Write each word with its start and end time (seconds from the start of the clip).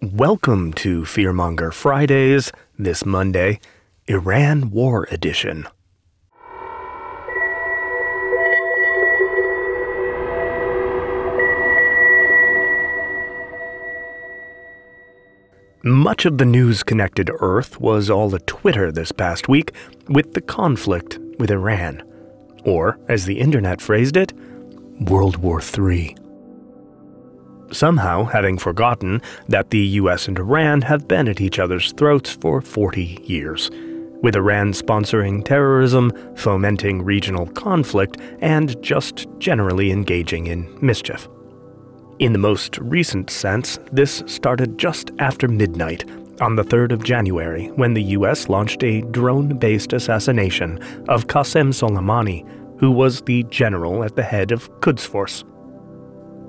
Welcome 0.00 0.74
to 0.74 1.02
Fearmonger 1.02 1.74
Fridays, 1.74 2.52
this 2.78 3.04
Monday, 3.04 3.58
Iran 4.06 4.70
War 4.70 5.08
Edition. 5.10 5.66
Much 15.82 16.24
of 16.24 16.38
the 16.38 16.44
news 16.44 16.84
connected 16.84 17.28
Earth 17.40 17.80
was 17.80 18.08
all 18.08 18.32
a 18.32 18.38
Twitter 18.38 18.92
this 18.92 19.10
past 19.10 19.48
week 19.48 19.72
with 20.08 20.34
the 20.34 20.40
conflict 20.40 21.18
with 21.40 21.50
Iran. 21.50 22.04
Or, 22.64 23.00
as 23.08 23.24
the 23.24 23.40
internet 23.40 23.80
phrased 23.80 24.16
it, 24.16 24.32
World 25.00 25.38
War 25.38 25.60
III. 25.60 26.14
Somehow 27.70 28.24
having 28.24 28.56
forgotten 28.58 29.20
that 29.48 29.70
the 29.70 29.78
US 30.00 30.26
and 30.26 30.38
Iran 30.38 30.82
have 30.82 31.06
been 31.06 31.28
at 31.28 31.40
each 31.40 31.58
other's 31.58 31.92
throats 31.92 32.30
for 32.30 32.60
40 32.60 33.18
years, 33.24 33.70
with 34.22 34.36
Iran 34.36 34.72
sponsoring 34.72 35.44
terrorism, 35.44 36.10
fomenting 36.34 37.04
regional 37.04 37.46
conflict, 37.48 38.16
and 38.40 38.80
just 38.82 39.26
generally 39.38 39.90
engaging 39.90 40.46
in 40.46 40.78
mischief. 40.80 41.28
In 42.18 42.32
the 42.32 42.38
most 42.38 42.78
recent 42.78 43.30
sense, 43.30 43.78
this 43.92 44.22
started 44.26 44.78
just 44.78 45.12
after 45.18 45.46
midnight 45.46 46.04
on 46.40 46.56
the 46.56 46.64
3rd 46.64 46.92
of 46.92 47.04
January 47.04 47.66
when 47.72 47.94
the 47.94 48.02
US 48.02 48.48
launched 48.48 48.82
a 48.82 49.02
drone 49.02 49.58
based 49.58 49.92
assassination 49.92 50.78
of 51.08 51.26
Qasem 51.26 51.68
Soleimani, 51.68 52.48
who 52.80 52.90
was 52.90 53.22
the 53.22 53.42
general 53.44 54.04
at 54.04 54.16
the 54.16 54.22
head 54.22 54.52
of 54.52 54.70
Quds 54.80 55.04
Force. 55.04 55.44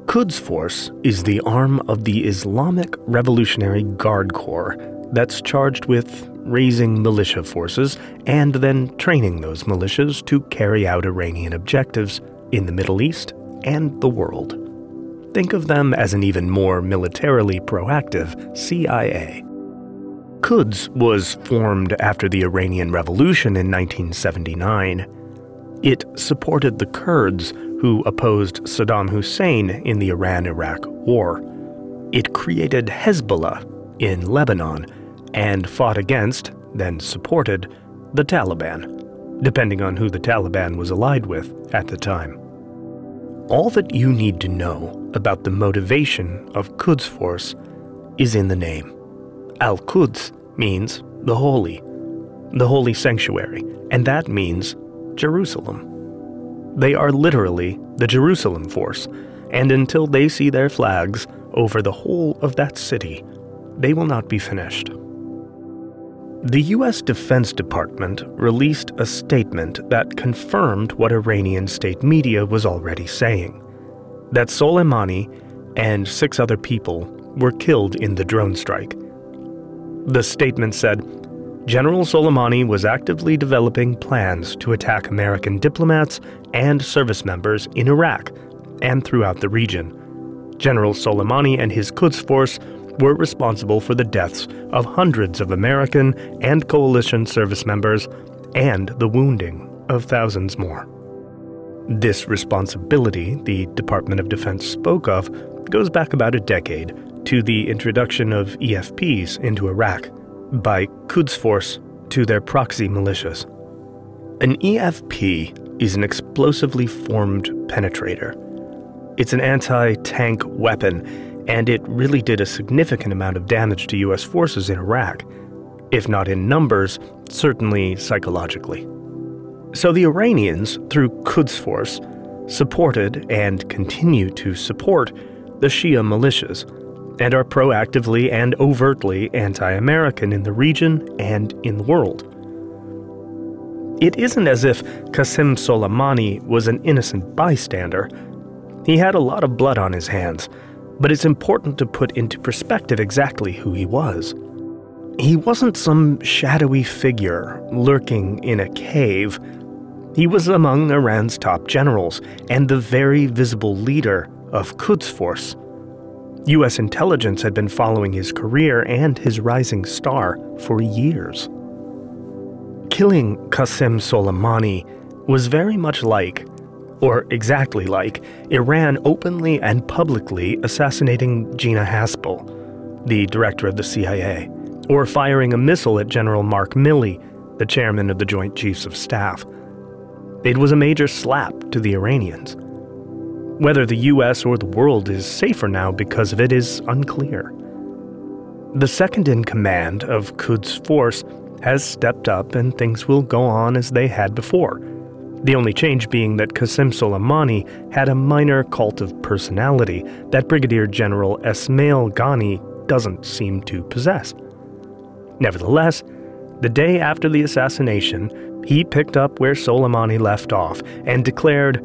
Quds 0.09 0.39
Force 0.39 0.89
is 1.03 1.21
the 1.21 1.39
arm 1.41 1.79
of 1.87 2.03
the 2.03 2.25
Islamic 2.25 2.95
Revolutionary 3.01 3.83
Guard 3.83 4.33
Corps 4.33 4.75
that's 5.11 5.39
charged 5.39 5.85
with 5.85 6.27
raising 6.37 7.03
militia 7.03 7.43
forces 7.43 7.95
and 8.25 8.55
then 8.55 8.97
training 8.97 9.41
those 9.41 9.65
militias 9.65 10.25
to 10.25 10.41
carry 10.49 10.87
out 10.87 11.05
Iranian 11.05 11.53
objectives 11.53 12.21
in 12.51 12.65
the 12.65 12.71
Middle 12.71 13.03
East 13.03 13.33
and 13.65 14.01
the 14.01 14.09
world. 14.09 14.57
Think 15.35 15.53
of 15.53 15.67
them 15.67 15.93
as 15.93 16.15
an 16.15 16.23
even 16.23 16.49
more 16.49 16.81
militarily 16.81 17.59
proactive 17.59 18.57
CIA. 18.57 19.43
Quds 20.41 20.89
was 20.89 21.35
formed 21.43 21.93
after 21.99 22.27
the 22.27 22.41
Iranian 22.41 22.91
Revolution 22.91 23.55
in 23.55 23.69
1979. 23.69 25.05
It 25.83 26.03
supported 26.15 26.79
the 26.79 26.87
Kurds 26.87 27.53
who 27.79 28.01
opposed 28.05 28.63
Saddam 28.63 29.09
Hussein 29.09 29.69
in 29.69 29.99
the 29.99 30.09
Iran 30.09 30.45
Iraq 30.45 30.85
War. 30.85 31.41
It 32.11 32.33
created 32.33 32.87
Hezbollah 32.87 33.65
in 33.99 34.25
Lebanon 34.25 34.85
and 35.33 35.69
fought 35.69 35.97
against, 35.97 36.51
then 36.73 36.99
supported, 36.99 37.73
the 38.13 38.25
Taliban, 38.25 39.41
depending 39.43 39.81
on 39.81 39.95
who 39.95 40.09
the 40.09 40.19
Taliban 40.19 40.75
was 40.75 40.91
allied 40.91 41.25
with 41.25 41.53
at 41.73 41.87
the 41.87 41.97
time. 41.97 42.37
All 43.49 43.69
that 43.71 43.93
you 43.95 44.11
need 44.11 44.39
to 44.41 44.47
know 44.47 45.09
about 45.13 45.43
the 45.43 45.51
motivation 45.51 46.49
of 46.55 46.77
Quds 46.77 47.07
Force 47.07 47.55
is 48.17 48.35
in 48.35 48.47
the 48.47 48.55
name. 48.55 48.93
Al 49.61 49.77
Quds 49.77 50.31
means 50.57 51.03
the 51.21 51.35
holy, 51.35 51.81
the 52.53 52.67
holy 52.67 52.93
sanctuary, 52.93 53.63
and 53.91 54.05
that 54.05 54.27
means 54.27 54.75
Jerusalem. 55.15 55.88
They 56.79 56.93
are 56.93 57.11
literally 57.11 57.77
the 57.97 58.07
Jerusalem 58.07 58.69
Force, 58.69 59.09
and 59.51 59.69
until 59.69 60.07
they 60.07 60.29
see 60.29 60.49
their 60.49 60.69
flags 60.69 61.27
over 61.53 61.81
the 61.81 61.91
whole 61.91 62.39
of 62.41 62.55
that 62.55 62.77
city, 62.77 63.21
they 63.77 63.93
will 63.93 64.05
not 64.05 64.29
be 64.29 64.39
finished. 64.39 64.89
The 66.43 66.61
U.S. 66.77 67.01
Defense 67.01 67.51
Department 67.51 68.23
released 68.27 68.91
a 68.97 69.05
statement 69.05 69.89
that 69.89 70.15
confirmed 70.15 70.93
what 70.93 71.11
Iranian 71.11 71.67
state 71.67 72.01
media 72.01 72.45
was 72.45 72.65
already 72.65 73.07
saying 73.07 73.61
that 74.31 74.47
Soleimani 74.47 75.27
and 75.75 76.07
six 76.07 76.39
other 76.39 76.55
people 76.55 77.03
were 77.35 77.51
killed 77.51 77.97
in 77.97 78.15
the 78.15 78.23
drone 78.23 78.55
strike. 78.55 78.95
The 80.05 80.23
statement 80.23 80.75
said 80.75 81.03
General 81.69 82.01
Soleimani 82.03 82.65
was 82.65 82.83
actively 82.83 83.37
developing 83.37 83.95
plans 83.95 84.55
to 84.55 84.73
attack 84.73 85.07
American 85.07 85.59
diplomats 85.59 86.19
and 86.51 86.83
service 86.83 87.23
members 87.23 87.67
in 87.75 87.87
Iraq 87.87 88.31
and 88.81 89.05
throughout 89.05 89.39
the 89.39 89.49
region. 89.49 89.91
General 90.57 90.95
Soleimani 90.95 91.59
and 91.59 91.71
his 91.71 91.91
Quds 91.91 92.25
Force 92.25 92.57
were 92.97 93.13
responsible 93.13 93.79
for 93.79 93.93
the 93.93 94.03
deaths 94.03 94.47
of 94.71 94.83
hundreds 94.83 95.39
of 95.39 95.51
American 95.51 96.15
and 96.41 96.67
coalition 96.67 97.27
service 97.27 97.67
members 97.67 98.07
and 98.55 98.89
the 98.97 99.07
wounding 99.07 99.69
of 99.89 100.05
thousands 100.05 100.57
more. 100.57 100.89
This 101.87 102.27
responsibility 102.27 103.35
the 103.43 103.67
Department 103.75 104.19
of 104.19 104.27
Defense 104.27 104.65
spoke 104.65 105.07
of 105.07 105.29
goes 105.69 105.91
back 105.91 106.13
about 106.13 106.33
a 106.33 106.39
decade 106.39 106.95
to 107.25 107.43
the 107.43 107.69
introduction 107.69 108.33
of 108.33 108.57
EFPs 108.57 109.39
into 109.41 109.67
Iraq 109.67 110.09
by 110.51 110.85
Quds 111.07 111.35
Force 111.35 111.79
to 112.09 112.25
their 112.25 112.41
proxy 112.41 112.87
militias. 112.87 113.45
An 114.41 114.57
EFP 114.57 115.81
is 115.81 115.95
an 115.95 116.03
explosively 116.03 116.87
formed 116.87 117.49
penetrator. 117.67 118.35
It's 119.17 119.33
an 119.33 119.41
anti 119.41 119.95
tank 119.95 120.43
weapon 120.45 121.05
and 121.47 121.67
it 121.67 121.81
really 121.87 122.21
did 122.21 122.39
a 122.39 122.45
significant 122.45 123.11
amount 123.11 123.35
of 123.35 123.47
damage 123.47 123.87
to 123.87 123.97
U.S. 123.97 124.23
forces 124.23 124.69
in 124.69 124.77
Iraq, 124.77 125.23
if 125.91 126.07
not 126.07 126.27
in 126.27 126.47
numbers, 126.47 126.99
certainly 127.27 127.95
psychologically. 127.95 128.87
So 129.73 129.91
the 129.91 130.05
Iranians, 130.05 130.77
through 130.89 131.09
Quds 131.23 131.57
Force, 131.57 131.99
supported 132.47 133.25
and 133.31 133.67
continue 133.69 134.29
to 134.31 134.53
support 134.53 135.11
the 135.59 135.67
Shia 135.67 136.05
militias 136.05 136.65
and 137.19 137.33
are 137.33 137.43
proactively 137.43 138.31
and 138.31 138.55
overtly 138.55 139.29
anti 139.33 139.71
American 139.71 140.33
in 140.33 140.43
the 140.43 140.53
region 140.53 141.07
and 141.19 141.53
in 141.63 141.77
the 141.77 141.83
world. 141.83 142.23
It 144.01 144.17
isn't 144.17 144.47
as 144.47 144.63
if 144.63 144.83
Qasem 145.11 145.55
Soleimani 145.57 146.41
was 146.45 146.67
an 146.67 146.83
innocent 146.83 147.35
bystander. 147.35 148.09
He 148.85 148.97
had 148.97 149.13
a 149.13 149.19
lot 149.19 149.43
of 149.43 149.57
blood 149.57 149.77
on 149.77 149.91
his 149.91 150.07
hands 150.07 150.47
but 150.99 151.11
it's 151.11 151.25
important 151.25 151.77
to 151.77 151.85
put 151.85 152.17
into 152.17 152.39
perspective 152.39 152.99
exactly 152.99 153.53
who 153.53 153.73
he 153.73 153.85
was. 153.85 154.35
He 155.17 155.35
wasn't 155.35 155.77
some 155.77 156.21
shadowy 156.21 156.83
figure 156.83 157.61
lurking 157.71 158.43
in 158.43 158.59
a 158.59 158.69
cave. 158.73 159.39
He 160.15 160.27
was 160.27 160.47
among 160.47 160.91
Iran's 160.91 161.37
top 161.37 161.67
generals 161.67 162.21
and 162.49 162.67
the 162.67 162.79
very 162.79 163.27
visible 163.27 163.75
leader 163.75 164.29
of 164.51 164.77
Quds 164.77 165.09
Force. 165.09 165.55
U.S. 166.49 166.79
intelligence 166.79 167.43
had 167.43 167.53
been 167.53 167.67
following 167.67 168.11
his 168.11 168.31
career 168.31 168.81
and 168.81 169.19
his 169.19 169.39
rising 169.39 169.85
star 169.85 170.39
for 170.57 170.81
years. 170.81 171.47
Killing 172.89 173.37
Qasem 173.49 173.99
Soleimani 173.99 174.83
was 175.27 175.45
very 175.45 175.77
much 175.77 176.01
like 176.01 176.47
or 177.01 177.27
exactly 177.29 177.85
like 177.85 178.23
Iran 178.49 178.97
openly 179.05 179.61
and 179.61 179.87
publicly 179.87 180.57
assassinating 180.63 181.55
Gina 181.55 181.85
Haspel, 181.85 183.05
the 183.05 183.27
director 183.27 183.67
of 183.67 183.75
the 183.75 183.83
CIA, 183.83 184.49
or 184.89 185.05
firing 185.05 185.53
a 185.53 185.57
missile 185.57 185.99
at 185.99 186.07
General 186.07 186.41
Mark 186.41 186.73
Milley, 186.73 187.23
the 187.59 187.65
chairman 187.65 188.09
of 188.09 188.17
the 188.17 188.25
Joint 188.25 188.55
Chiefs 188.55 188.87
of 188.87 188.97
Staff. 188.97 189.45
It 190.43 190.57
was 190.57 190.71
a 190.71 190.75
major 190.75 191.07
slap 191.07 191.53
to 191.69 191.79
the 191.79 191.93
Iranians. 191.93 192.57
Whether 193.59 193.85
the 193.85 193.97
US 193.97 194.45
or 194.45 194.57
the 194.57 194.65
world 194.65 195.09
is 195.09 195.25
safer 195.25 195.67
now 195.67 195.91
because 195.91 196.33
of 196.33 196.41
it 196.41 196.51
is 196.51 196.81
unclear. 196.87 197.53
The 198.75 198.87
second 198.87 199.27
in 199.27 199.43
command 199.45 200.03
of 200.03 200.37
Quds 200.37 200.85
Force 200.85 201.23
has 201.61 201.83
stepped 201.83 202.27
up 202.27 202.55
and 202.55 202.77
things 202.77 203.07
will 203.07 203.21
go 203.21 203.41
on 203.41 203.77
as 203.77 203.91
they 203.91 204.07
had 204.07 204.33
before 204.33 204.79
the 205.43 205.55
only 205.55 205.71
change 205.71 206.09
being 206.09 206.37
that 206.37 206.53
Qasem 206.53 206.91
Soleimani 206.91 207.93
had 207.93 208.09
a 208.09 208.15
minor 208.15 208.63
cult 208.65 208.99
of 208.99 209.19
personality 209.21 210.03
that 210.31 210.49
Brigadier 210.49 210.85
General 210.85 211.37
Esmail 211.39 212.13
Ghani 212.13 212.87
doesn't 212.87 213.25
seem 213.25 213.61
to 213.63 213.83
possess. 213.83 214.33
Nevertheless, 215.39 216.03
the 216.59 216.69
day 216.69 216.99
after 216.99 217.29
the 217.29 217.43
assassination, 217.43 218.63
he 218.65 218.83
picked 218.83 219.15
up 219.15 219.39
where 219.39 219.53
Soleimani 219.53 220.19
left 220.19 220.51
off 220.51 220.81
and 221.05 221.23
declared, 221.23 221.81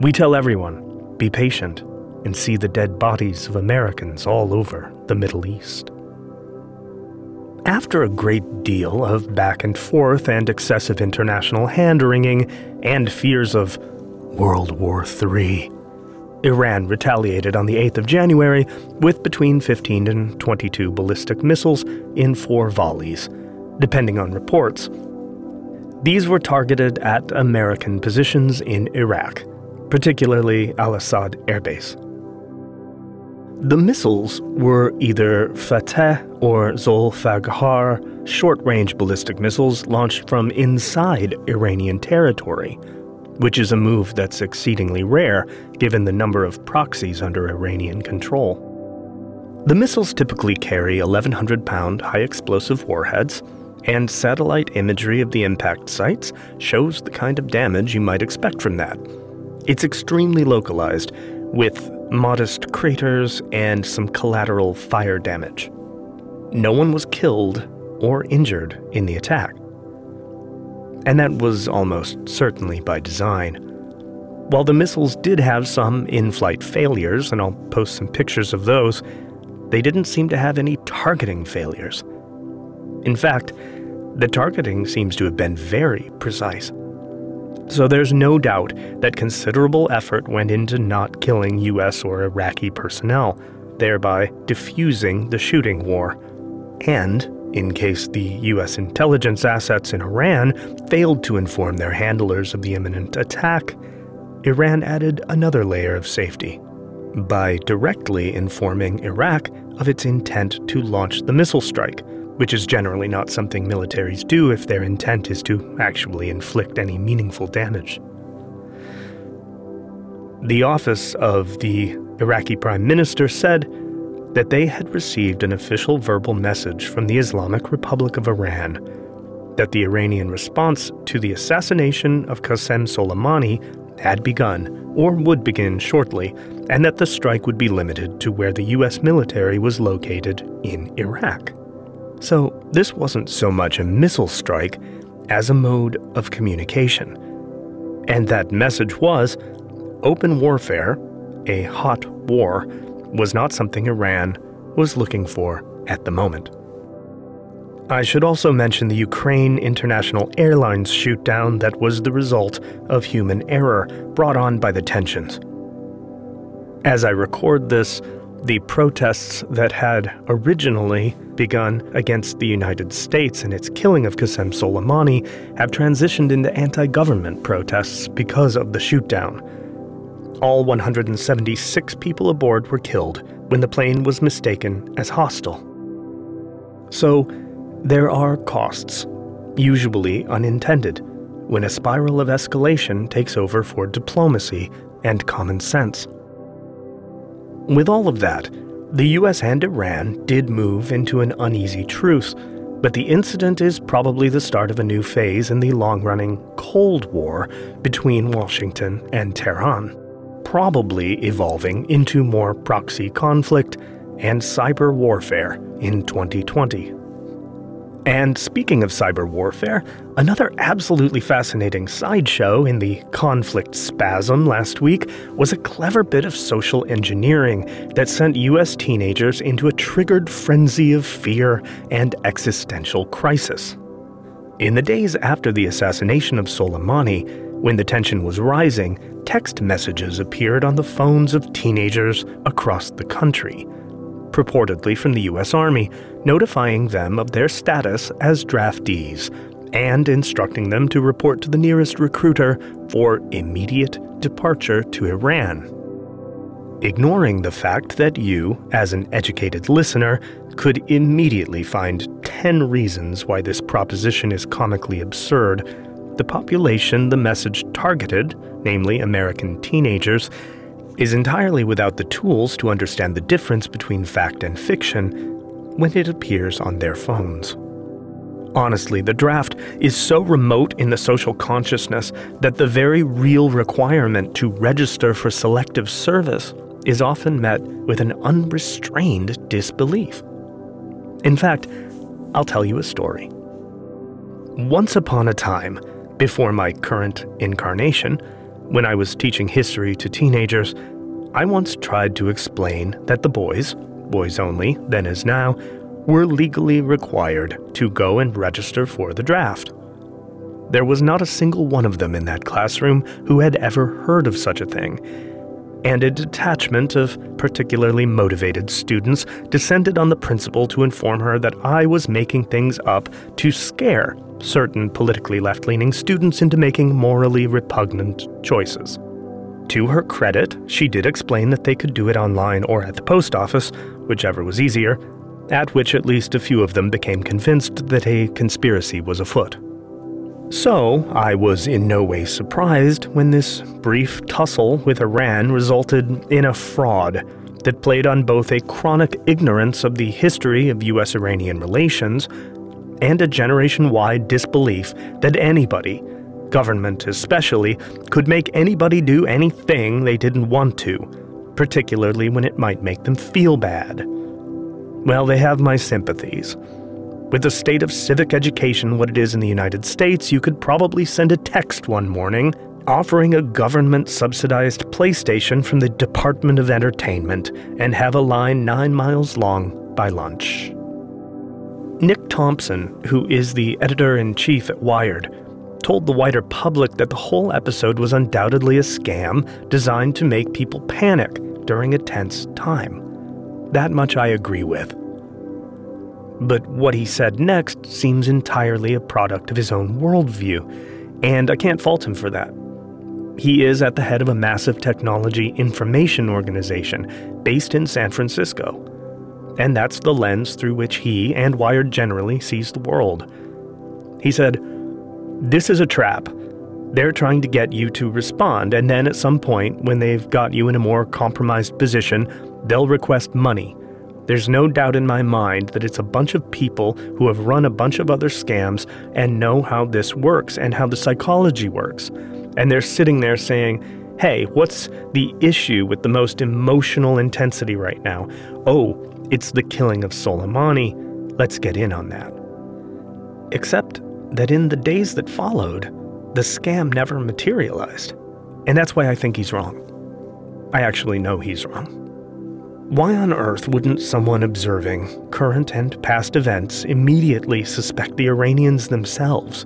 We 0.00 0.12
tell 0.12 0.34
everyone, 0.34 0.89
be 1.20 1.30
patient, 1.30 1.82
and 2.24 2.36
see 2.36 2.56
the 2.56 2.66
dead 2.66 2.98
bodies 2.98 3.46
of 3.46 3.54
Americans 3.54 4.26
all 4.26 4.52
over 4.52 4.92
the 5.06 5.14
Middle 5.14 5.46
East. 5.46 5.90
After 7.66 8.02
a 8.02 8.08
great 8.08 8.64
deal 8.64 9.04
of 9.04 9.34
back 9.34 9.62
and 9.62 9.76
forth 9.76 10.28
and 10.28 10.48
excessive 10.48 11.00
international 11.00 11.66
hand 11.66 12.02
wringing 12.02 12.50
and 12.82 13.12
fears 13.12 13.54
of 13.54 13.76
World 13.76 14.72
War 14.72 15.04
III, 15.04 15.70
Iran 16.42 16.88
retaliated 16.88 17.54
on 17.54 17.66
the 17.66 17.76
8th 17.76 17.98
of 17.98 18.06
January 18.06 18.66
with 19.00 19.22
between 19.22 19.60
15 19.60 20.08
and 20.08 20.40
22 20.40 20.90
ballistic 20.90 21.42
missiles 21.42 21.84
in 22.16 22.34
four 22.34 22.70
volleys, 22.70 23.28
depending 23.78 24.18
on 24.18 24.32
reports. 24.32 24.88
These 26.02 26.28
were 26.28 26.38
targeted 26.38 26.98
at 27.00 27.30
American 27.32 28.00
positions 28.00 28.62
in 28.62 28.88
Iraq, 28.96 29.44
particularly 29.90 30.74
Al 30.78 30.94
Asad 30.94 31.36
Air 31.48 31.60
Base. 31.60 31.96
The 33.62 33.76
missiles 33.76 34.40
were 34.42 34.94
either 35.00 35.54
Fateh 35.54 36.24
or 36.40 36.72
Zolfaghar 36.72 38.26
short 38.26 38.64
range 38.64 38.96
ballistic 38.96 39.38
missiles 39.38 39.86
launched 39.86 40.28
from 40.28 40.50
inside 40.52 41.34
Iranian 41.48 41.98
territory 41.98 42.78
which 43.40 43.58
is 43.58 43.72
a 43.72 43.76
move 43.76 44.14
that's 44.14 44.42
exceedingly 44.42 45.02
rare 45.02 45.46
given 45.78 46.04
the 46.04 46.12
number 46.12 46.44
of 46.44 46.62
proxies 46.66 47.22
under 47.22 47.48
Iranian 47.48 48.02
control. 48.02 48.66
The 49.66 49.74
missiles 49.74 50.12
typically 50.12 50.54
carry 50.54 51.00
1,100 51.00 51.64
pound 51.64 52.02
high 52.02 52.18
explosive 52.18 52.84
warheads, 52.84 53.42
and 53.84 54.10
satellite 54.10 54.76
imagery 54.76 55.22
of 55.22 55.30
the 55.30 55.44
impact 55.44 55.88
sites 55.88 56.34
shows 56.58 57.00
the 57.00 57.10
kind 57.10 57.38
of 57.38 57.46
damage 57.46 57.94
you 57.94 58.00
might 58.02 58.20
expect 58.20 58.60
from 58.60 58.76
that. 58.76 58.98
It's 59.70 59.84
extremely 59.84 60.44
localized, 60.44 61.12
with 61.54 61.90
modest 62.10 62.72
craters 62.72 63.40
and 63.52 63.86
some 63.86 64.08
collateral 64.08 64.74
fire 64.74 65.18
damage. 65.18 65.70
No 66.52 66.72
one 66.72 66.92
was 66.92 67.06
killed 67.06 67.66
or 68.00 68.24
injured 68.24 68.78
in 68.92 69.06
the 69.06 69.16
attack 69.16 69.54
and 71.06 71.18
that 71.18 71.32
was 71.32 71.68
almost 71.68 72.18
certainly 72.28 72.80
by 72.80 73.00
design. 73.00 73.54
While 74.50 74.64
the 74.64 74.74
missiles 74.74 75.16
did 75.16 75.38
have 75.40 75.68
some 75.68 76.06
in 76.06 76.32
flight 76.32 76.62
failures, 76.62 77.32
and 77.32 77.40
I'll 77.40 77.52
post 77.70 77.94
some 77.94 78.08
pictures 78.08 78.52
of 78.52 78.64
those, 78.64 79.02
they 79.68 79.80
didn't 79.80 80.04
seem 80.04 80.28
to 80.30 80.36
have 80.36 80.58
any 80.58 80.76
targeting 80.86 81.44
failures. 81.44 82.02
In 83.04 83.16
fact, 83.16 83.52
the 84.16 84.28
targeting 84.28 84.86
seems 84.86 85.14
to 85.16 85.24
have 85.24 85.36
been 85.36 85.56
very 85.56 86.10
precise. 86.18 86.72
So 87.70 87.86
there's 87.86 88.12
no 88.12 88.36
doubt 88.36 88.72
that 89.00 89.14
considerable 89.14 89.88
effort 89.92 90.26
went 90.28 90.50
into 90.50 90.76
not 90.76 91.20
killing 91.20 91.58
US 91.58 92.02
or 92.02 92.24
Iraqi 92.24 92.68
personnel, 92.68 93.38
thereby 93.78 94.32
diffusing 94.46 95.30
the 95.30 95.38
shooting 95.38 95.84
war. 95.84 96.18
And 96.88 97.22
in 97.52 97.72
case 97.72 98.08
the 98.08 98.22
U.S. 98.22 98.76
intelligence 98.76 99.44
assets 99.44 99.92
in 99.92 100.02
Iran 100.02 100.52
failed 100.88 101.22
to 101.24 101.36
inform 101.36 101.76
their 101.76 101.92
handlers 101.92 102.54
of 102.54 102.62
the 102.62 102.74
imminent 102.74 103.16
attack, 103.16 103.76
Iran 104.42 104.82
added 104.82 105.20
another 105.28 105.64
layer 105.64 105.94
of 105.94 106.08
safety 106.08 106.60
by 107.14 107.58
directly 107.66 108.34
informing 108.34 108.98
Iraq 109.04 109.48
of 109.78 109.88
its 109.88 110.04
intent 110.04 110.58
to 110.68 110.82
launch 110.82 111.22
the 111.22 111.32
missile 111.32 111.60
strike, 111.60 112.02
which 112.40 112.54
is 112.54 112.66
generally 112.66 113.06
not 113.06 113.28
something 113.28 113.68
militaries 113.68 114.26
do 114.26 114.50
if 114.50 114.66
their 114.66 114.82
intent 114.82 115.30
is 115.30 115.42
to 115.42 115.76
actually 115.78 116.30
inflict 116.30 116.78
any 116.78 116.96
meaningful 116.96 117.46
damage. 117.46 118.00
The 120.44 120.62
office 120.62 121.14
of 121.16 121.58
the 121.58 121.90
Iraqi 122.18 122.56
prime 122.56 122.86
minister 122.86 123.28
said 123.28 123.70
that 124.32 124.48
they 124.48 124.64
had 124.64 124.88
received 124.94 125.42
an 125.42 125.52
official 125.52 125.98
verbal 125.98 126.32
message 126.32 126.86
from 126.86 127.08
the 127.08 127.18
Islamic 127.18 127.70
Republic 127.70 128.16
of 128.16 128.26
Iran 128.26 128.72
that 129.58 129.72
the 129.72 129.82
Iranian 129.82 130.30
response 130.30 130.90
to 131.04 131.20
the 131.20 131.32
assassination 131.32 132.24
of 132.30 132.40
Qasem 132.40 132.88
Soleimani 132.88 133.60
had 134.00 134.22
begun 134.22 134.94
or 134.96 135.12
would 135.12 135.44
begin 135.44 135.78
shortly, 135.78 136.34
and 136.70 136.86
that 136.86 136.96
the 136.96 137.04
strike 137.04 137.46
would 137.46 137.58
be 137.58 137.68
limited 137.68 138.18
to 138.22 138.32
where 138.32 138.54
the 138.54 138.64
U.S. 138.76 139.02
military 139.02 139.58
was 139.58 139.78
located 139.78 140.40
in 140.64 140.90
Iraq. 140.98 141.52
So, 142.20 142.62
this 142.72 142.92
wasn't 142.92 143.28
so 143.28 143.50
much 143.50 143.78
a 143.78 143.84
missile 143.84 144.28
strike 144.28 144.78
as 145.30 145.48
a 145.48 145.54
mode 145.54 145.96
of 146.16 146.30
communication. 146.30 147.16
And 148.08 148.28
that 148.28 148.52
message 148.52 148.96
was 148.98 149.36
open 150.02 150.40
warfare, 150.40 150.98
a 151.46 151.62
hot 151.64 152.04
war, 152.06 152.66
was 153.12 153.34
not 153.34 153.52
something 153.52 153.86
Iran 153.86 154.36
was 154.76 154.96
looking 154.96 155.26
for 155.26 155.64
at 155.88 156.04
the 156.04 156.10
moment. 156.10 156.50
I 157.90 158.02
should 158.02 158.22
also 158.22 158.52
mention 158.52 158.86
the 158.86 158.94
Ukraine 158.94 159.58
International 159.58 160.30
Airlines 160.38 160.90
shootdown 160.90 161.58
that 161.60 161.80
was 161.80 162.02
the 162.02 162.12
result 162.12 162.60
of 162.88 163.04
human 163.04 163.48
error 163.50 163.86
brought 164.14 164.36
on 164.36 164.60
by 164.60 164.70
the 164.70 164.82
tensions. 164.82 165.40
As 166.84 167.04
I 167.04 167.10
record 167.10 167.68
this, 167.68 168.00
the 168.44 168.60
protests 168.60 169.42
that 169.50 169.72
had 169.72 170.14
originally 170.28 171.16
begun 171.40 171.80
against 171.94 172.38
the 172.38 172.46
United 172.46 172.92
States 172.92 173.44
and 173.44 173.54
its 173.54 173.70
killing 173.70 174.04
of 174.04 174.16
Qasem 174.16 174.52
Soleimani 174.52 175.26
have 175.56 175.70
transitioned 175.70 176.32
into 176.32 176.52
anti 176.52 176.86
government 176.86 177.42
protests 177.42 178.08
because 178.08 178.56
of 178.56 178.74
the 178.74 178.78
shootdown. 178.78 179.40
All 180.42 180.66
176 180.66 181.94
people 181.94 182.28
aboard 182.28 182.70
were 182.70 182.78
killed 182.78 183.22
when 183.50 183.62
the 183.62 183.68
plane 183.68 184.02
was 184.02 184.20
mistaken 184.20 184.92
as 184.98 185.08
hostile. 185.08 185.64
So, 186.90 187.26
there 187.84 188.10
are 188.10 188.36
costs, 188.36 189.06
usually 189.56 190.26
unintended, 190.26 191.00
when 191.48 191.64
a 191.64 191.70
spiral 191.70 192.20
of 192.20 192.28
escalation 192.28 193.08
takes 193.08 193.38
over 193.38 193.62
for 193.62 193.86
diplomacy 193.86 194.70
and 195.04 195.26
common 195.26 195.58
sense. 195.58 196.06
With 197.66 197.88
all 197.88 198.08
of 198.08 198.20
that, 198.20 198.50
the 198.92 199.08
US 199.08 199.42
and 199.42 199.62
Iran 199.64 200.24
did 200.26 200.50
move 200.50 200.92
into 200.92 201.20
an 201.20 201.32
uneasy 201.38 201.84
truce, 201.84 202.34
but 202.80 202.92
the 202.92 203.02
incident 203.02 203.60
is 203.60 203.78
probably 203.78 204.28
the 204.28 204.40
start 204.40 204.70
of 204.70 204.78
a 204.78 204.84
new 204.84 205.02
phase 205.02 205.50
in 205.50 205.60
the 205.60 205.72
long 205.72 206.02
running 206.02 206.36
Cold 206.56 207.12
War 207.12 207.48
between 207.82 208.32
Washington 208.32 209.08
and 209.12 209.36
Tehran 209.36 209.96
probably 210.50 211.14
evolving 211.24 211.88
into 211.88 212.24
more 212.24 212.54
proxy 212.54 213.08
conflict 213.08 213.76
and 214.18 214.42
cyber 214.42 214.92
warfare 214.92 215.54
in 215.78 216.04
2020. 216.04 216.99
And 218.06 218.38
speaking 218.38 218.82
of 218.82 218.90
cyber 218.90 219.28
warfare, 219.28 219.84
another 220.16 220.52
absolutely 220.56 221.20
fascinating 221.20 221.86
sideshow 221.86 222.64
in 222.64 222.78
the 222.78 223.02
conflict 223.12 223.74
spasm 223.74 224.46
last 224.46 224.80
week 224.80 225.10
was 225.34 225.52
a 225.52 225.58
clever 225.58 226.02
bit 226.02 226.24
of 226.24 226.34
social 226.34 226.86
engineering 226.88 227.66
that 227.94 228.08
sent 228.08 228.36
US 228.36 228.74
teenagers 228.74 229.42
into 229.42 229.68
a 229.68 229.72
triggered 229.72 230.30
frenzy 230.30 230.94
of 230.94 231.04
fear 231.04 231.62
and 231.90 232.14
existential 232.24 233.04
crisis. 233.06 233.76
In 234.60 234.74
the 234.74 234.82
days 234.82 235.14
after 235.16 235.52
the 235.52 235.66
assassination 235.66 236.38
of 236.38 236.46
Soleimani, 236.46 237.50
when 237.60 237.76
the 237.76 237.84
tension 237.84 238.24
was 238.24 238.40
rising, 238.40 238.98
text 239.26 239.60
messages 239.60 240.18
appeared 240.18 240.64
on 240.64 240.74
the 240.74 240.82
phones 240.82 241.34
of 241.34 241.52
teenagers 241.52 242.24
across 242.46 242.90
the 242.90 243.04
country, 243.04 243.66
purportedly 244.30 244.96
from 244.96 245.12
the 245.12 245.22
U.S. 245.22 245.54
Army, 245.54 245.90
notifying 246.24 246.88
them 246.88 247.18
of 247.18 247.32
their 247.32 247.48
status 247.48 248.10
as 248.20 248.44
draftees 248.44 249.30
and 249.72 250.08
instructing 250.08 250.70
them 250.70 250.88
to 250.88 251.00
report 251.00 251.40
to 251.42 251.50
the 251.50 251.58
nearest 251.58 251.98
recruiter 251.98 252.58
for 252.88 253.20
immediate 253.30 253.98
departure 254.20 254.82
to 254.82 255.06
Iran. 255.06 255.76
Ignoring 256.82 257.42
the 257.42 257.50
fact 257.50 257.96
that 257.98 258.16
you, 258.16 258.56
as 258.72 258.92
an 258.92 259.06
educated 259.12 259.68
listener, 259.68 260.20
could 260.56 260.82
immediately 260.90 261.62
find 261.62 262.08
10 262.24 262.68
reasons 262.68 263.26
why 263.26 263.42
this 263.42 263.60
proposition 263.60 264.32
is 264.32 264.46
comically 264.46 265.00
absurd 265.00 265.64
the 266.16 266.24
population 266.24 267.08
the 267.08 267.16
message 267.16 267.64
targeted, 267.72 268.34
namely 268.62 269.00
American 269.00 269.58
teenagers, 269.62 270.28
is 271.00 271.14
entirely 271.14 271.64
without 271.64 271.96
the 271.96 272.04
tools 272.04 272.56
to 272.58 272.68
understand 272.68 273.16
the 273.16 273.22
difference 273.22 273.66
between 273.66 274.04
fact 274.04 274.44
and 274.44 274.58
fiction 274.58 275.10
when 275.76 275.96
it 275.96 276.08
appears 276.08 276.60
on 276.60 276.78
their 276.78 276.94
phones. 276.94 277.56
Honestly, 278.54 279.00
the 279.00 279.14
draft 279.14 279.56
is 279.80 279.96
so 279.96 280.20
remote 280.20 280.74
in 280.78 280.90
the 280.90 280.98
social 280.98 281.32
consciousness 281.32 282.12
that 282.40 282.56
the 282.56 282.66
very 282.66 283.02
real 283.02 283.48
requirement 283.48 284.34
to 284.34 284.50
register 284.50 285.14
for 285.14 285.30
selective 285.30 285.88
service 285.88 286.52
is 286.84 287.00
often 287.00 287.40
met 287.40 287.62
with 287.62 288.00
an 288.00 288.12
unrestrained 288.22 289.48
disbelief. 289.48 290.22
In 291.24 291.36
fact, 291.36 291.66
I'll 292.34 292.44
tell 292.44 292.64
you 292.64 292.78
a 292.78 292.82
story. 292.82 293.28
Once 293.30 294.96
upon 294.96 295.28
a 295.28 295.34
time, 295.34 295.80
before 296.18 296.52
my 296.52 296.72
current 296.72 297.24
incarnation, 297.38 298.20
when 298.70 298.86
I 298.86 298.94
was 298.94 299.16
teaching 299.16 299.48
history 299.48 299.96
to 299.96 300.08
teenagers, 300.08 300.74
I 301.34 301.44
once 301.44 301.76
tried 301.76 302.14
to 302.16 302.28
explain 302.28 302.96
that 303.06 303.22
the 303.22 303.28
boys, 303.28 303.74
boys 304.10 304.38
only, 304.38 304.78
then 304.88 305.06
as 305.06 305.24
now, 305.24 305.54
were 306.06 306.24
legally 306.24 306.80
required 306.80 307.58
to 307.74 307.90
go 307.90 308.20
and 308.20 308.36
register 308.36 308.86
for 308.86 309.12
the 309.12 309.24
draft. 309.24 309.72
There 310.70 310.84
was 310.84 311.02
not 311.02 311.20
a 311.20 311.26
single 311.26 311.66
one 311.66 311.84
of 311.84 311.98
them 311.98 312.14
in 312.14 312.26
that 312.26 312.44
classroom 312.44 313.02
who 313.26 313.40
had 313.40 313.56
ever 313.56 313.86
heard 314.04 314.28
of 314.28 314.36
such 314.36 314.60
a 314.60 314.66
thing. 314.66 315.00
and 315.84 316.04
a 316.04 316.10
detachment 316.10 316.94
of 316.94 317.18
particularly 317.38 318.04
motivated 318.04 318.68
students 318.70 319.24
descended 319.48 319.96
on 319.96 320.10
the 320.10 320.16
principal 320.16 320.66
to 320.68 320.82
inform 320.82 321.20
her 321.20 321.38
that 321.38 321.54
I 321.64 321.86
was 321.86 322.08
making 322.08 322.44
things 322.44 322.78
up 322.84 323.08
to 323.36 323.50
scare 323.50 324.14
certain 324.42 324.90
politically 324.90 325.40
left 325.40 325.66
leaning 325.66 325.92
students 325.92 326.42
into 326.42 326.56
making 326.56 326.94
morally 326.94 327.46
repugnant 327.46 328.26
choices. 328.42 328.98
To 329.68 329.86
her 329.86 330.02
credit, 330.02 330.56
she 330.66 330.88
did 330.88 331.06
explain 331.06 331.50
that 331.50 331.64
they 331.64 331.74
could 331.74 331.94
do 331.94 332.08
it 332.08 332.16
online 332.16 332.64
or 332.64 332.82
at 332.82 332.96
the 332.96 333.02
post 333.02 333.34
office, 333.34 333.70
whichever 334.06 334.42
was 334.42 334.60
easier, 334.60 334.98
at 335.50 335.74
which 335.74 335.94
at 335.94 336.06
least 336.06 336.34
a 336.34 336.40
few 336.40 336.62
of 336.62 336.74
them 336.74 336.90
became 336.90 337.22
convinced 337.22 337.86
that 337.86 338.06
a 338.06 338.28
conspiracy 338.28 339.00
was 339.00 339.20
afoot. 339.20 339.56
So, 340.50 341.08
I 341.12 341.36
was 341.36 341.68
in 341.68 341.86
no 341.86 342.02
way 342.02 342.24
surprised 342.24 343.04
when 343.06 343.30
this 343.30 343.60
brief 343.60 344.24
tussle 344.26 344.78
with 344.78 345.00
Iran 345.00 345.52
resulted 345.52 346.24
in 346.32 346.44
a 346.44 346.54
fraud 346.54 347.24
that 347.62 347.82
played 347.82 348.06
on 348.06 348.24
both 348.24 348.50
a 348.50 348.60
chronic 348.60 349.20
ignorance 349.26 349.84
of 349.84 349.96
the 349.96 350.10
history 350.10 350.68
of 350.68 350.82
US 350.82 351.14
Iranian 351.14 351.60
relations 351.60 352.28
and 353.02 353.20
a 353.20 353.26
generation 353.26 353.90
wide 353.90 354.28
disbelief 354.28 354.94
that 355.20 355.36
anybody, 355.36 356.02
government 356.50 357.06
especially, 357.06 357.76
could 358.10 358.28
make 358.28 358.50
anybody 358.54 359.00
do 359.00 359.26
anything 359.26 360.04
they 360.04 360.16
didn't 360.16 360.48
want 360.48 360.78
to, 360.78 360.98
particularly 361.56 362.28
when 362.28 362.44
it 362.44 362.58
might 362.58 362.82
make 362.82 363.04
them 363.04 363.14
feel 363.14 363.56
bad. 363.56 364.04
Well, 364.06 365.26
they 365.26 365.38
have 365.38 365.60
my 365.60 365.76
sympathies. 365.76 366.56
With 367.30 367.42
the 367.42 367.50
state 367.50 367.82
of 367.82 367.92
civic 367.92 368.34
education 368.34 368.98
what 368.98 369.08
it 369.08 369.16
is 369.16 369.34
in 369.34 369.40
the 369.40 369.48
United 369.48 369.84
States, 369.84 370.32
you 370.32 370.40
could 370.40 370.60
probably 370.60 371.04
send 371.04 371.32
a 371.32 371.36
text 371.36 371.88
one 371.88 372.08
morning 372.08 372.52
offering 372.86 373.34
a 373.34 373.42
government 373.42 374.08
subsidized 374.08 374.80
PlayStation 374.86 375.64
from 375.64 375.80
the 375.80 375.88
Department 375.88 376.58
of 376.58 376.70
Entertainment 376.70 377.50
and 377.78 377.94
have 377.94 378.14
a 378.14 378.20
line 378.20 378.64
nine 378.64 378.92
miles 378.92 379.36
long 379.36 379.94
by 379.94 380.08
lunch. 380.08 380.72
Nick 382.02 382.30
Thompson, 382.30 382.98
who 383.04 383.26
is 383.28 383.52
the 383.52 383.76
editor 383.82 384.16
in 384.16 384.34
chief 384.34 384.70
at 384.70 384.82
Wired, 384.82 385.30
told 385.82 386.06
the 386.06 386.12
wider 386.12 386.40
public 386.40 386.92
that 386.92 387.10
the 387.10 387.16
whole 387.16 387.52
episode 387.52 387.98
was 387.98 388.14
undoubtedly 388.14 388.78
a 388.78 388.80
scam 388.80 389.68
designed 389.68 390.16
to 390.16 390.24
make 390.24 390.54
people 390.54 390.80
panic 390.82 391.38
during 391.66 391.92
a 391.92 391.98
tense 391.98 392.46
time. 392.56 393.02
That 393.72 393.90
much 393.90 394.16
I 394.16 394.28
agree 394.28 394.64
with. 394.64 394.94
But 396.40 396.66
what 396.68 396.94
he 396.94 397.04
said 397.04 397.38
next 397.38 397.84
seems 397.84 398.28
entirely 398.28 398.94
a 398.94 399.00
product 399.00 399.50
of 399.50 399.58
his 399.58 399.70
own 399.70 400.00
worldview, 400.00 401.22
and 401.22 401.50
I 401.50 401.56
can't 401.56 401.82
fault 401.82 402.06
him 402.06 402.14
for 402.14 402.30
that. 402.30 402.50
He 403.38 403.62
is 403.62 403.82
at 403.82 403.96
the 403.96 404.02
head 404.02 404.22
of 404.22 404.30
a 404.30 404.34
massive 404.34 404.80
technology 404.80 405.48
information 405.50 406.30
organization 406.30 407.42
based 407.42 407.74
in 407.74 407.86
San 407.86 408.10
Francisco. 408.10 408.86
And 409.58 409.76
that's 409.76 410.00
the 410.00 410.14
lens 410.14 410.54
through 410.54 410.74
which 410.74 410.96
he 410.96 411.34
and 411.34 411.54
Wired 411.56 411.90
generally 411.90 412.40
sees 412.40 412.72
the 412.72 412.80
world. 412.80 413.30
He 414.22 414.30
said, 414.30 414.58
This 415.40 415.70
is 415.70 415.80
a 415.80 415.86
trap. 415.86 416.28
They're 416.92 417.12
trying 417.12 417.40
to 417.42 417.48
get 417.48 417.72
you 417.72 417.88
to 417.90 418.10
respond, 418.10 418.74
and 418.74 418.90
then 418.90 419.06
at 419.06 419.14
some 419.14 419.38
point, 419.38 419.84
when 419.84 420.00
they've 420.00 420.28
got 420.28 420.52
you 420.52 420.68
in 420.68 420.74
a 420.74 420.80
more 420.80 421.06
compromised 421.06 421.78
position, 421.78 422.26
they'll 422.66 422.88
request 422.88 423.34
money 423.34 423.76
there's 424.30 424.48
no 424.48 424.68
doubt 424.68 424.94
in 424.94 425.08
my 425.08 425.22
mind 425.22 425.70
that 425.70 425.82
it's 425.82 425.98
a 425.98 426.04
bunch 426.04 426.36
of 426.36 426.50
people 426.52 426.92
who 426.92 427.26
have 427.26 427.40
run 427.40 427.64
a 427.64 427.70
bunch 427.70 427.98
of 427.98 428.12
other 428.12 428.28
scams 428.28 428.88
and 429.16 429.40
know 429.40 429.60
how 429.60 429.84
this 429.84 430.14
works 430.14 430.56
and 430.56 430.72
how 430.72 430.86
the 430.86 430.96
psychology 430.96 431.68
works. 431.68 432.10
And 432.56 432.70
they're 432.70 432.80
sitting 432.80 433.18
there 433.18 433.36
saying, 433.36 433.82
hey, 434.20 434.44
what's 434.44 434.88
the 435.14 435.34
issue 435.40 435.84
with 435.84 436.04
the 436.04 436.08
most 436.08 436.40
emotional 436.40 437.18
intensity 437.18 437.74
right 437.74 438.00
now? 438.04 438.28
Oh, 438.66 439.09
it's 439.30 439.52
the 439.52 439.62
killing 439.62 440.02
of 440.02 440.10
Soleimani. 440.10 440.94
Let's 441.38 441.58
get 441.58 441.76
in 441.76 441.92
on 441.92 442.08
that. 442.08 442.32
Except 443.52 444.00
that 444.34 444.50
in 444.50 444.68
the 444.68 444.76
days 444.76 445.14
that 445.14 445.30
followed, 445.30 445.84
the 446.34 446.42
scam 446.42 446.92
never 446.92 447.18
materialized. 447.18 448.12
And 448.66 448.76
that's 448.76 448.94
why 448.94 449.08
I 449.08 449.14
think 449.14 449.36
he's 449.36 449.52
wrong. 449.52 449.76
I 450.72 450.82
actually 450.82 451.18
know 451.18 451.38
he's 451.38 451.64
wrong. 451.66 451.96
Why 452.90 453.14
on 453.14 453.32
earth 453.32 453.68
wouldn't 453.68 454.00
someone 454.00 454.42
observing 454.42 455.28
current 455.30 455.74
and 455.74 456.00
past 456.02 456.34
events 456.34 456.84
immediately 456.84 457.64
suspect 457.64 458.16
the 458.16 458.26
Iranians 458.26 458.88
themselves? 458.88 459.64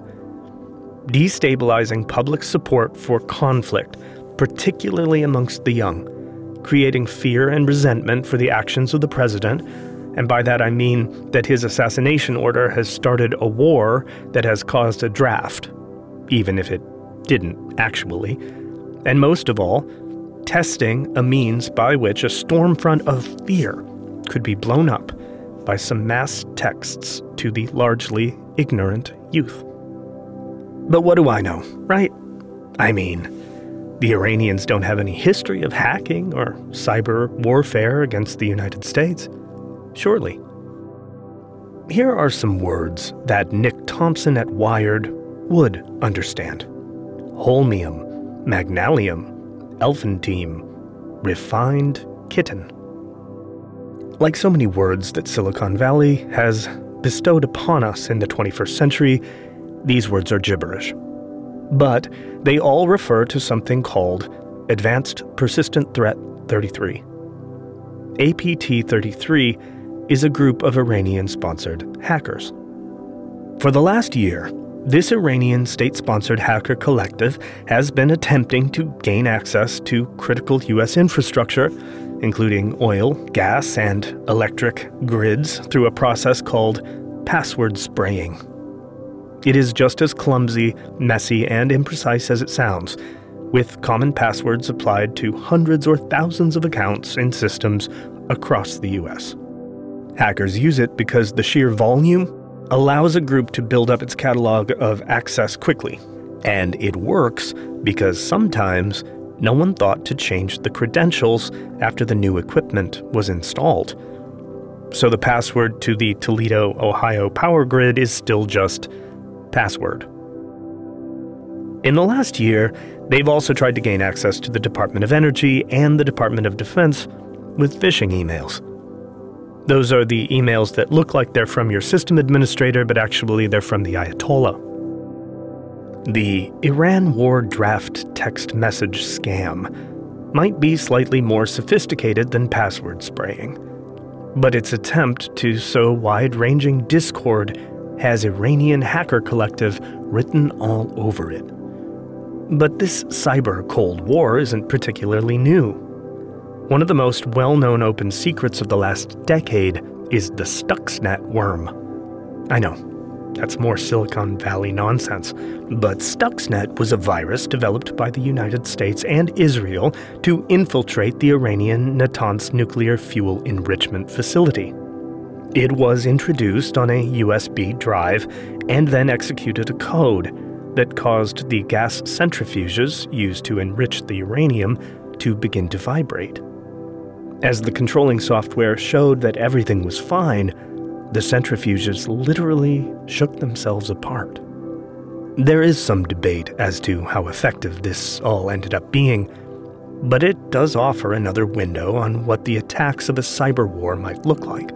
Destabilizing 1.07 2.07
public 2.07 2.43
support 2.43 2.97
for 2.97 3.21
conflict, 3.21 3.97
particularly 4.37 5.23
amongst 5.23 5.65
the 5.65 5.73
young, 5.73 6.07
creating 6.65 7.07
fear 7.07 7.49
and 7.49 7.69
resentment 7.69 8.27
for 8.27 8.37
the 8.37 8.51
actions 8.51 8.95
of 8.95 9.01
the 9.01 9.09
president, 9.09 9.61
and 10.17 10.29
by 10.29 10.43
that 10.43 10.63
I 10.63 10.71
mean 10.71 11.31
that 11.33 11.47
his 11.47 11.65
assassination 11.65 12.37
order 12.37 12.71
has 12.71 12.89
started 12.89 13.35
a 13.41 13.47
war 13.47 14.07
that 14.33 14.45
has 14.45 14.63
caused 14.63 15.03
a 15.03 15.09
draft, 15.09 15.71
even 16.29 16.59
if 16.59 16.71
it 16.71 16.81
didn't 17.25 17.79
actually. 17.79 18.33
And 19.07 19.21
most 19.21 19.49
of 19.49 19.61
all, 19.61 19.89
testing 20.47 21.17
a 21.17 21.23
means 21.23 21.71
by 21.71 21.97
which 21.97 22.25
a 22.25 22.31
storm 22.31 22.77
front 22.77 23.07
of 23.09 23.25
fear 23.47 23.85
could 24.29 24.43
be 24.43 24.55
blown 24.55 24.89
up 24.89 25.13
by 25.65 25.77
some 25.77 26.07
mass 26.07 26.45
texts 26.57 27.23
to 27.37 27.51
the 27.51 27.67
largely 27.69 28.37
ignorant 28.57 29.13
youth. 29.33 29.63
But 30.89 31.03
what 31.03 31.17
do 31.17 31.29
I 31.29 31.41
know, 31.41 31.63
right? 31.87 32.13
I 32.79 32.93
mean, 32.93 33.44
the 34.01 34.13
Iranians 34.13 34.67
don't 34.67 34.83
have 34.83 34.99
any 34.99 35.15
history 35.15 35.63
of 35.63 35.73
hacking 35.73 36.35
or 36.35 36.55
cyber 36.71 37.31
warfare 37.31 38.03
against 38.03 38.39
the 38.39 38.47
United 38.47 38.85
States. 38.85 39.29
Surely. 39.95 40.41
Here 41.91 42.15
are 42.15 42.31
some 42.31 42.59
words 42.59 43.13
that 43.27 43.53
Nick 43.53 43.75
Thompson 43.87 44.37
at 44.37 44.51
Wired 44.51 45.11
would 45.51 45.85
understand 46.03 46.67
holmium, 47.37 48.45
magnallium, 48.45 49.31
Elfenteam, 49.79 50.63
refined 51.25 52.07
kitten. 52.31 52.71
Like 54.21 54.37
so 54.37 54.49
many 54.49 54.67
words 54.67 55.13
that 55.13 55.29
Silicon 55.29 55.77
Valley 55.77 56.17
has 56.33 56.69
bestowed 57.01 57.45
upon 57.45 57.85
us 57.85 58.09
in 58.09 58.21
the 58.21 58.27
21st 58.27 58.69
century, 58.69 59.21
these 59.85 60.09
words 60.09 60.33
are 60.33 60.39
gibberish. 60.39 60.95
But 61.75 62.09
they 62.45 62.59
all 62.59 62.87
refer 62.87 63.25
to 63.27 63.41
something 63.41 63.83
called 63.83 64.33
Advanced 64.71 65.25
Persistent 65.37 65.93
Threat 65.93 66.17
33. 66.49 67.03
APT 68.21 68.89
33 68.89 69.59
is 70.09 70.23
a 70.23 70.29
group 70.29 70.63
of 70.63 70.79
Iranian 70.79 71.27
sponsored 71.27 71.85
hackers. 72.01 72.53
For 73.59 73.71
the 73.73 73.83
last 73.83 74.15
year, 74.15 74.53
this 74.87 75.11
Iranian 75.11 75.67
state 75.67 75.97
sponsored 75.97 76.39
hacker 76.39 76.77
collective 76.77 77.39
has 77.67 77.91
been 77.91 78.11
attempting 78.11 78.69
to 78.71 78.95
gain 79.03 79.27
access 79.27 79.81
to 79.81 80.07
critical 80.19 80.63
U.S. 80.65 80.97
infrastructure, 80.97 81.67
including 82.21 82.77
oil, 82.81 83.15
gas, 83.31 83.79
and 83.79 84.05
electric 84.29 84.91
grids, 85.07 85.59
through 85.69 85.87
a 85.87 85.91
process 85.91 86.41
called 86.41 86.87
password 87.27 87.79
spraying. 87.79 88.39
It 89.45 89.57
is 89.57 89.73
just 89.73 90.01
as 90.01 90.15
clumsy, 90.15 90.75
messy, 90.99 91.47
and 91.47 91.71
imprecise 91.71 92.31
as 92.31 92.41
it 92.41 92.49
sounds, 92.49 92.97
with 93.53 93.81
common 93.83 94.13
passwords 94.13 94.71
applied 94.71 95.17
to 95.17 95.37
hundreds 95.37 95.87
or 95.87 95.97
thousands 95.97 96.57
of 96.57 96.65
accounts 96.65 97.17
in 97.17 97.31
systems 97.31 97.89
across 98.31 98.79
the 98.79 98.91
US. 98.91 99.37
Hackers 100.17 100.59
use 100.59 100.79
it 100.79 100.97
because 100.97 101.33
the 101.33 101.43
sheer 101.43 101.71
volume 101.71 102.27
allows 102.71 103.17
a 103.17 103.21
group 103.21 103.51
to 103.51 103.63
build 103.63 103.91
up 103.91 104.03
its 104.03 104.15
catalog 104.15 104.73
of 104.81 105.03
access 105.03 105.57
quickly. 105.57 106.01
And 106.45 106.75
it 106.83 106.97
works 106.97 107.53
because 107.83 108.23
sometimes 108.23 109.05
no 109.41 109.53
one 109.53 109.75
thought 109.75 110.07
to 110.07 110.15
change 110.15 110.61
the 110.61 110.71
credentials 110.71 111.51
after 111.81 112.05
the 112.05 112.15
new 112.15 112.39
equipment 112.39 113.03
was 113.13 113.29
installed. 113.29 113.95
So 114.93 115.11
the 115.11 115.19
password 115.19 115.83
to 115.83 115.97
the 115.97 116.15
Toledo, 116.15 116.79
Ohio 116.79 117.29
power 117.29 117.65
grid 117.65 117.99
is 117.99 118.13
still 118.13 118.47
just 118.47 118.89
password. 119.55 120.03
In 121.85 121.95
the 121.95 122.05
last 122.05 122.41
year, 122.41 122.75
they've 123.09 123.29
also 123.29 123.53
tried 123.53 123.75
to 123.77 123.81
gain 123.81 124.03
access 124.03 124.41
to 124.41 124.51
the 124.51 124.59
Department 124.59 125.05
of 125.05 125.13
Energy 125.13 125.65
and 125.71 126.01
the 126.01 126.05
Department 126.05 126.47
of 126.47 126.57
Defense 126.57 127.07
with 127.57 127.79
phishing 127.81 128.11
emails. 128.11 128.61
Those 129.67 129.93
are 129.93 130.05
the 130.05 130.27
emails 130.29 130.75
that 130.75 130.93
look 130.93 131.15
like 131.15 131.33
they're 131.33 131.47
from 131.47 131.71
your 131.71 131.81
system 131.81 132.19
administrator, 132.19 132.85
but 132.85 132.99
actually 132.99 133.47
they're 133.47 133.61
from 133.61 133.83
the 133.83 133.95
Ayatollah. 133.95 134.61
The 136.13 136.53
Iran 136.63 137.15
War 137.15 137.41
Draft 137.41 138.15
text 138.15 138.55
message 138.55 139.03
scam 139.05 140.35
might 140.35 140.59
be 140.61 140.77
slightly 140.77 141.21
more 141.21 141.47
sophisticated 141.47 142.31
than 142.31 142.49
password 142.49 143.03
spraying, 143.03 143.59
but 144.37 144.55
its 144.55 144.73
attempt 144.73 145.35
to 145.37 145.59
sow 145.59 145.93
wide 145.93 146.35
ranging 146.35 146.87
discord 146.89 147.59
has 147.99 148.25
Iranian 148.25 148.83
hacker 148.83 149.21
collective 149.21 149.81
written 149.83 150.51
all 150.53 150.93
over 150.97 151.31
it. 151.31 151.45
But 152.59 152.79
this 152.79 153.05
cyber 153.05 153.67
Cold 153.69 154.03
War 154.03 154.39
isn't 154.39 154.69
particularly 154.69 155.39
new. 155.39 155.73
One 156.69 156.83
of 156.83 156.89
the 156.89 156.95
most 156.95 157.27
well 157.29 157.57
known 157.57 157.83
open 157.83 158.11
secrets 158.11 158.61
of 158.61 158.69
the 158.69 158.77
last 158.77 159.21
decade 159.25 159.83
is 160.11 160.31
the 160.31 160.45
Stuxnet 160.45 161.21
worm. 161.21 161.69
I 162.51 162.59
know, 162.59 162.75
that's 163.35 163.59
more 163.59 163.77
Silicon 163.77 164.39
Valley 164.39 164.73
nonsense. 164.73 165.33
But 165.33 165.99
Stuxnet 165.99 166.79
was 166.79 166.93
a 166.93 166.97
virus 166.97 167.47
developed 167.47 167.97
by 167.97 168.11
the 168.11 168.21
United 168.21 168.67
States 168.67 169.05
and 169.05 169.37
Israel 169.39 169.91
to 170.23 170.47
infiltrate 170.49 171.19
the 171.19 171.31
Iranian 171.31 171.99
Natanz 171.99 172.53
nuclear 172.53 172.97
fuel 172.97 173.43
enrichment 173.43 174.11
facility. 174.11 174.73
It 175.55 175.71
was 175.71 176.05
introduced 176.05 176.77
on 176.77 176.91
a 176.91 177.07
USB 177.13 177.79
drive 177.79 178.27
and 178.69 178.89
then 178.89 179.09
executed 179.09 179.71
a 179.71 179.75
code 179.75 180.37
that 180.75 180.97
caused 180.97 181.49
the 181.49 181.63
gas 181.63 182.03
centrifuges 182.03 183.07
used 183.15 183.45
to 183.45 183.61
enrich 183.61 184.03
the 184.03 184.17
uranium 184.17 184.77
to 185.19 185.37
begin 185.37 185.69
to 185.69 185.79
vibrate. 185.79 186.41
As 187.45 187.63
the 187.63 187.71
controlling 187.71 188.19
software 188.19 188.77
showed 188.77 189.21
that 189.21 189.37
everything 189.37 189.85
was 189.85 190.01
fine, 190.01 190.49
the 191.13 191.21
centrifuges 191.21 192.09
literally 192.09 192.93
shook 193.07 193.39
themselves 193.39 193.91
apart. 193.91 194.41
There 195.37 195.63
is 195.63 195.81
some 195.81 196.03
debate 196.03 196.51
as 196.59 196.81
to 196.81 197.03
how 197.05 197.29
effective 197.29 197.83
this 197.83 198.19
all 198.23 198.51
ended 198.51 198.75
up 198.75 198.91
being, 198.91 199.31
but 200.03 200.25
it 200.25 200.51
does 200.51 200.75
offer 200.75 201.13
another 201.13 201.47
window 201.47 201.95
on 201.95 202.27
what 202.27 202.45
the 202.45 202.57
attacks 202.57 203.09
of 203.09 203.19
a 203.19 203.23
cyber 203.23 203.69
war 203.69 203.95
might 203.95 204.27
look 204.27 204.47
like. 204.47 204.73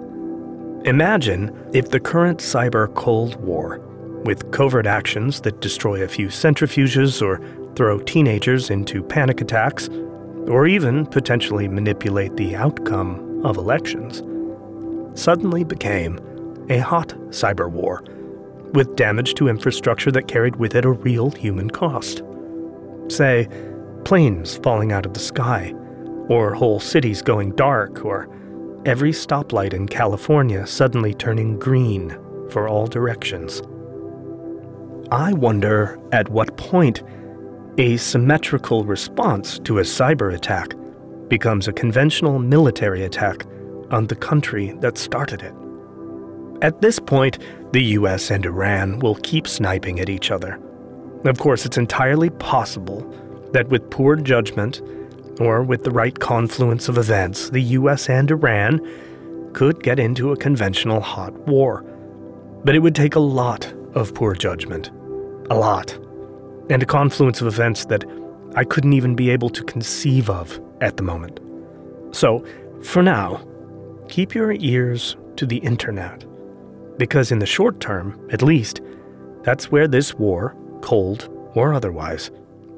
Imagine 0.84 1.70
if 1.74 1.90
the 1.90 1.98
current 1.98 2.38
cyber 2.38 2.92
Cold 2.94 3.34
War, 3.36 3.80
with 4.24 4.50
covert 4.52 4.86
actions 4.86 5.40
that 5.40 5.60
destroy 5.60 6.02
a 6.02 6.08
few 6.08 6.28
centrifuges 6.28 7.20
or 7.20 7.40
throw 7.74 7.98
teenagers 7.98 8.70
into 8.70 9.02
panic 9.02 9.40
attacks, 9.40 9.88
or 10.46 10.66
even 10.66 11.04
potentially 11.06 11.66
manipulate 11.66 12.36
the 12.36 12.54
outcome 12.54 13.44
of 13.44 13.56
elections, 13.56 14.22
suddenly 15.20 15.64
became 15.64 16.18
a 16.70 16.78
hot 16.78 17.08
cyber 17.30 17.68
war, 17.68 18.04
with 18.72 18.94
damage 18.96 19.34
to 19.34 19.48
infrastructure 19.48 20.12
that 20.12 20.28
carried 20.28 20.56
with 20.56 20.76
it 20.76 20.84
a 20.84 20.92
real 20.92 21.30
human 21.32 21.70
cost. 21.70 22.22
Say, 23.08 23.48
planes 24.04 24.56
falling 24.58 24.92
out 24.92 25.06
of 25.06 25.14
the 25.14 25.20
sky, 25.20 25.74
or 26.28 26.54
whole 26.54 26.78
cities 26.78 27.20
going 27.20 27.50
dark, 27.56 28.04
or 28.04 28.28
every 28.84 29.12
stoplight 29.12 29.72
in 29.72 29.86
California 29.86 30.66
suddenly 30.66 31.14
turning 31.14 31.58
green 31.58 32.16
for 32.50 32.68
all 32.68 32.86
directions. 32.86 33.62
I 35.10 35.32
wonder 35.32 35.98
at 36.12 36.28
what 36.28 36.56
point 36.56 37.02
a 37.78 37.96
symmetrical 37.96 38.84
response 38.84 39.58
to 39.60 39.78
a 39.78 39.82
cyber 39.82 40.34
attack 40.34 40.74
becomes 41.28 41.68
a 41.68 41.72
conventional 41.72 42.38
military 42.38 43.04
attack 43.04 43.46
on 43.90 44.06
the 44.06 44.16
country 44.16 44.72
that 44.80 44.98
started 44.98 45.42
it. 45.42 45.54
At 46.60 46.80
this 46.80 46.98
point, 46.98 47.38
the 47.72 47.82
US 47.82 48.30
and 48.30 48.44
Iran 48.44 48.98
will 48.98 49.14
keep 49.16 49.46
sniping 49.46 50.00
at 50.00 50.08
each 50.08 50.30
other. 50.30 50.60
Of 51.24 51.38
course, 51.38 51.64
it's 51.64 51.78
entirely 51.78 52.30
possible 52.30 53.00
that 53.52 53.68
with 53.68 53.90
poor 53.90 54.16
judgment, 54.16 54.82
or 55.40 55.62
with 55.62 55.84
the 55.84 55.90
right 55.90 56.18
confluence 56.18 56.88
of 56.88 56.98
events, 56.98 57.50
the 57.50 57.62
US 57.62 58.08
and 58.08 58.30
Iran 58.30 58.80
could 59.52 59.82
get 59.82 59.98
into 59.98 60.32
a 60.32 60.36
conventional 60.36 61.00
hot 61.00 61.32
war. 61.46 61.84
But 62.64 62.74
it 62.74 62.80
would 62.80 62.94
take 62.94 63.14
a 63.14 63.20
lot 63.20 63.72
of 63.94 64.14
poor 64.14 64.34
judgment. 64.34 64.90
A 65.50 65.54
lot. 65.54 65.96
And 66.70 66.82
a 66.82 66.86
confluence 66.86 67.40
of 67.40 67.46
events 67.46 67.86
that 67.86 68.04
I 68.54 68.64
couldn't 68.64 68.92
even 68.92 69.14
be 69.14 69.30
able 69.30 69.50
to 69.50 69.64
conceive 69.64 70.28
of 70.28 70.60
at 70.80 70.96
the 70.96 71.02
moment. 71.02 71.40
So, 72.10 72.44
for 72.82 73.02
now, 73.02 73.46
keep 74.08 74.34
your 74.34 74.52
ears 74.52 75.16
to 75.36 75.46
the 75.46 75.58
internet 75.58 76.24
because 76.98 77.30
in 77.30 77.38
the 77.38 77.46
short 77.46 77.80
term, 77.80 78.20
at 78.30 78.42
least, 78.42 78.80
that's 79.42 79.70
where 79.70 79.88
this 79.88 80.14
war, 80.14 80.54
cold 80.82 81.28
or 81.54 81.72
otherwise, 81.72 82.30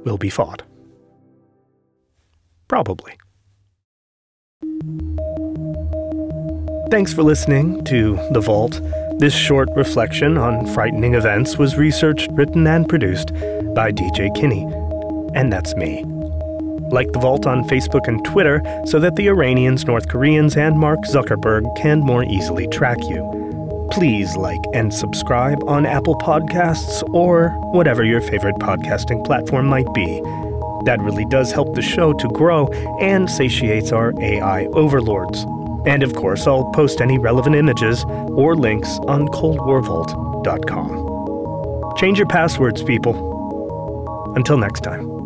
will 0.04 0.18
be 0.18 0.30
fought. 0.30 0.62
Probably. 2.70 3.18
Thanks 6.88 7.12
for 7.12 7.24
listening 7.24 7.82
to 7.86 8.14
The 8.30 8.40
Vault. 8.40 8.80
This 9.18 9.34
short 9.34 9.68
reflection 9.74 10.38
on 10.38 10.72
frightening 10.72 11.14
events 11.14 11.58
was 11.58 11.76
researched, 11.76 12.30
written, 12.30 12.68
and 12.68 12.88
produced 12.88 13.34
by 13.74 13.90
DJ 13.90 14.32
Kinney. 14.36 14.62
And 15.34 15.52
that's 15.52 15.74
me. 15.74 16.04
Like 16.92 17.10
The 17.10 17.18
Vault 17.18 17.44
on 17.44 17.64
Facebook 17.64 18.06
and 18.06 18.24
Twitter 18.24 18.62
so 18.86 19.00
that 19.00 19.16
the 19.16 19.26
Iranians, 19.26 19.84
North 19.84 20.08
Koreans, 20.08 20.56
and 20.56 20.78
Mark 20.78 21.00
Zuckerberg 21.06 21.76
can 21.76 21.98
more 21.98 22.22
easily 22.22 22.68
track 22.68 22.98
you 23.08 23.40
please 23.90 24.36
like 24.36 24.62
and 24.72 24.94
subscribe 24.94 25.60
on 25.64 25.84
Apple 25.84 26.16
Podcasts 26.16 27.02
or 27.12 27.48
whatever 27.72 28.04
your 28.04 28.20
favorite 28.20 28.54
podcasting 28.56 29.24
platform 29.24 29.66
might 29.66 29.92
be. 29.94 30.22
That 30.84 31.00
really 31.00 31.24
does 31.26 31.52
help 31.52 31.74
the 31.74 31.82
show 31.82 32.12
to 32.14 32.28
grow 32.28 32.66
and 33.00 33.30
satiates 33.30 33.92
our 33.92 34.12
AI 34.20 34.64
overlords. 34.66 35.44
And 35.86 36.02
of 36.02 36.14
course, 36.14 36.46
I'll 36.46 36.70
post 36.72 37.00
any 37.00 37.18
relevant 37.18 37.56
images 37.56 38.04
or 38.04 38.54
links 38.56 38.90
on 39.08 39.28
coldwarvault.com. 39.28 41.96
Change 41.96 42.18
your 42.18 42.28
passwords, 42.28 42.82
people. 42.82 44.34
Until 44.36 44.58
next 44.58 44.80
time. 44.80 45.19